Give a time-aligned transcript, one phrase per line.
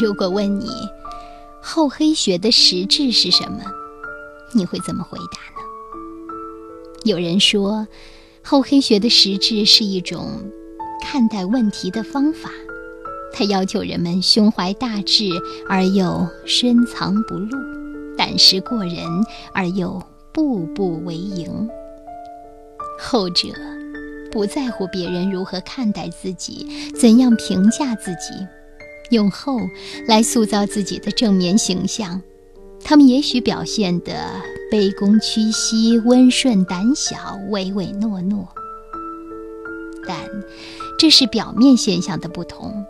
[0.00, 0.68] 如果问你
[1.60, 3.58] 厚黑学的实质是什么，
[4.52, 5.66] 你会怎么回答呢？
[7.04, 7.86] 有人说，
[8.44, 10.40] 厚黑学的实质是一种
[11.04, 12.50] 看待问题的方法，
[13.32, 15.24] 它要求人们胸怀大志
[15.68, 17.58] 而又深藏不露，
[18.16, 19.04] 胆识过人
[19.52, 20.00] 而又
[20.32, 21.68] 步步为营。
[23.00, 23.48] 后者
[24.30, 28.46] 不在乎别人如何看待自己，怎样评价自己。
[29.10, 29.58] 用厚
[30.06, 32.20] 来塑造自己的正面形象，
[32.84, 34.14] 他们也许表现得
[34.70, 38.48] 卑躬屈膝、温顺胆小、唯唯诺诺，
[40.06, 40.18] 但
[40.98, 42.84] 这是表面现象的不同，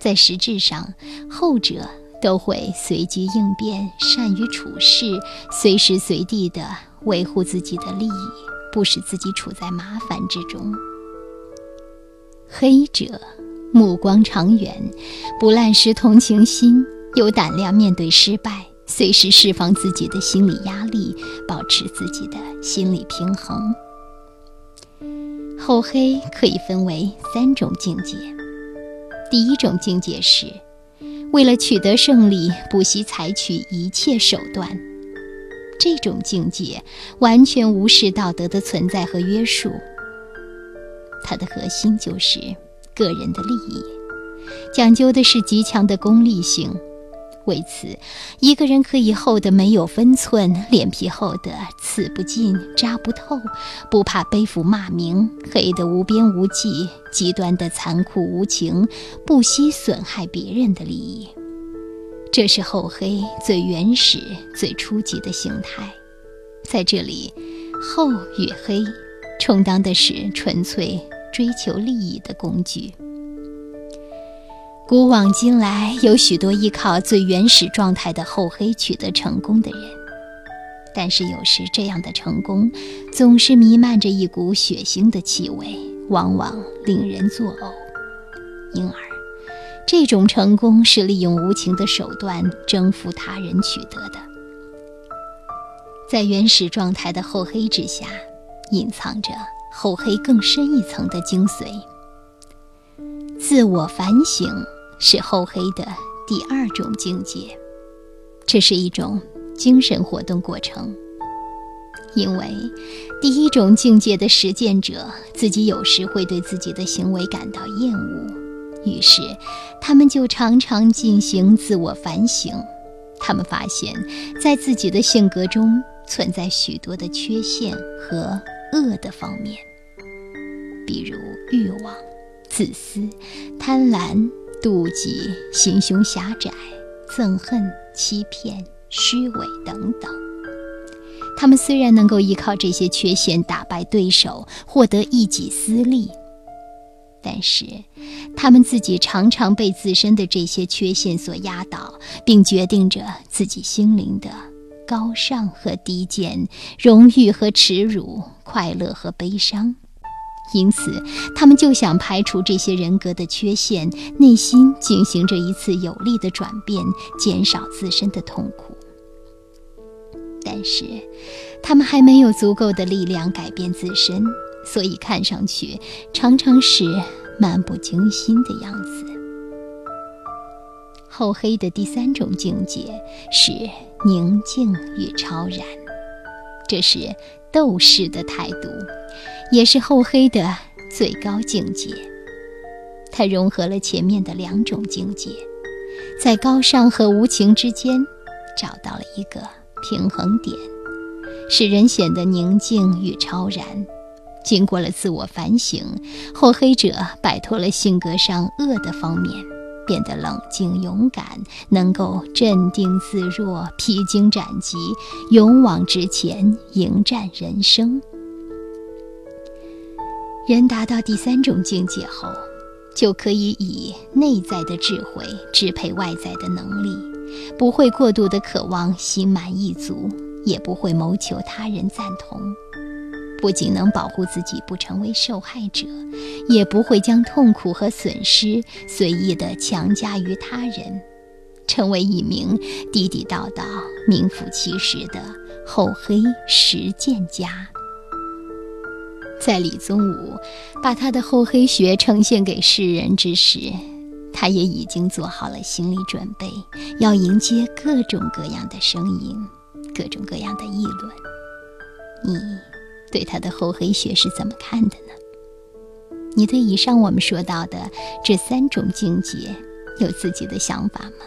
[0.00, 0.92] 在实质上，
[1.30, 1.88] 后者
[2.20, 5.20] 都会随机应变、善于处事，
[5.52, 6.64] 随时随地地
[7.02, 8.10] 维护自己的利益，
[8.72, 10.72] 不使自己处在麻烦之中。
[12.48, 13.20] 黑者。
[13.74, 14.72] 目光长远，
[15.40, 21.12] 不滥失同情心，有胆量面对失败，随时释放自己的心理压力，
[21.48, 23.74] 保持自己的心理平衡。
[25.58, 28.16] 厚黑可以分为三种境界。
[29.28, 30.46] 第一种境界是，
[31.32, 34.70] 为了取得胜利，不惜采取一切手段。
[35.80, 36.80] 这种境界
[37.18, 39.72] 完全无视道德的存在和约束。
[41.24, 42.38] 它的核心就是。
[42.94, 43.82] 个人的利益，
[44.72, 46.74] 讲究的是极强的功利性。
[47.46, 47.98] 为此，
[48.40, 53.38] 一个人可以厚得没有分寸，脸皮厚得刺不进、扎不透，
[53.90, 58.88] 不怕背负骂名；黑得无边无际，极端的残酷无情，
[59.26, 61.28] 不惜损害别人的利益。
[62.32, 64.18] 这是厚黑最原始、
[64.56, 65.92] 最初级的形态。
[66.62, 67.30] 在这里，
[67.78, 68.82] 厚与黑，
[69.38, 70.98] 充当的是纯粹。
[71.34, 72.94] 追求利益的工具。
[74.86, 79.80] 古往今来，有许多依靠最原始状态的厚黑取得成功的人，
[80.94, 82.70] 但是有时这样的成功
[83.12, 85.76] 总是弥漫着一股血腥的气味，
[86.08, 87.72] 往往令人作呕。
[88.74, 88.94] 因而，
[89.88, 94.20] 这种成功是利用无情的手段征服他人取得的。
[96.08, 98.06] 在原始状态的厚黑之下，
[98.70, 99.30] 隐藏着。
[99.76, 101.66] 厚黑更深一层的精髓，
[103.40, 104.48] 自我反省
[105.00, 105.84] 是厚黑的
[106.28, 107.58] 第二种境界。
[108.46, 109.20] 这是一种
[109.56, 110.94] 精神活动过程，
[112.14, 112.46] 因为
[113.20, 118.32] 第一种境界的实践者自己有时会对自己的行为感到厌恶，
[118.84, 119.22] 于是
[119.80, 122.54] 他们就常常进行自我反省。
[123.18, 123.92] 他们发现，
[124.40, 128.40] 在自己的性格中存在许多的缺陷和。
[128.74, 129.56] 恶的方面，
[130.86, 131.16] 比如
[131.52, 131.94] 欲望、
[132.48, 133.00] 自私、
[133.58, 134.28] 贪婪、
[134.60, 136.50] 妒忌、心胸狭窄、
[137.08, 140.10] 憎恨、欺骗、虚伪等等。
[141.36, 146.10] 他们虽然能够依靠这些缺陷打败对手，获得一己私利，
[147.22, 147.66] 但是
[148.36, 154.30] 他们自己常常被自身的这些缺陷所压倒，并决定着自己心灵的。
[154.86, 159.74] 高尚和低贱，荣誉和耻辱，快乐和悲伤，
[160.52, 161.02] 因此
[161.34, 166.84] 他们就想排除这些人格的缺陷，内心进行着一次有力的转变，
[167.18, 168.76] 减少自身的痛苦。
[170.44, 170.84] 但是，
[171.62, 174.22] 他们还没有足够的力量改变自身，
[174.66, 175.80] 所以看上去
[176.12, 176.84] 常常是
[177.40, 179.06] 漫不经心的样子。
[181.08, 183.00] 厚黑的第三种境界
[183.30, 183.52] 是
[184.06, 185.60] 宁静与超然，
[186.68, 187.14] 这是
[187.50, 188.68] 斗士的态度，
[189.50, 190.54] 也是厚黑的
[190.94, 191.88] 最高境界。
[193.10, 195.30] 它融合了前面的两种境界，
[196.20, 198.04] 在高尚和无情之间
[198.60, 199.40] 找到了一个
[199.88, 200.54] 平衡点，
[201.48, 203.64] 使人显得宁静与超然。
[204.44, 205.82] 经过了自我反省，
[206.34, 209.53] 厚黑者摆脱了性格上恶的方面。
[209.86, 211.24] 变得冷静勇敢，
[211.68, 214.76] 能够镇定自若、披荆斩棘、
[215.30, 218.00] 勇往直前、迎战人生。
[220.46, 222.28] 人达到第三种境界后，
[222.94, 226.94] 就可以以内在的智慧支配外在的能力，
[227.58, 230.08] 不会过度的渴望心满意足，
[230.44, 232.38] 也不会谋求他人赞同。
[233.44, 235.86] 不仅能保护自己不成为受害者，
[236.48, 240.98] 也不会将痛苦和损失随意的强加于他人，
[241.66, 242.58] 成为一名
[242.90, 243.62] 地地道道、
[244.08, 245.20] 名副其实的
[245.66, 247.68] 厚黑实践家。
[249.38, 250.38] 在李宗武
[250.82, 253.58] 把他的厚黑学呈现给世人之时，
[254.32, 256.50] 他也已经做好了心理准备，
[256.98, 259.36] 要迎接各种各样的声音，
[259.94, 261.12] 各种各样的议论。
[262.24, 262.38] 你
[263.14, 265.12] 对他的厚黑学是怎么看的呢？
[266.34, 267.88] 你对以上我们说到的
[268.24, 269.54] 这三种境界
[270.00, 271.24] 有自己的想法吗？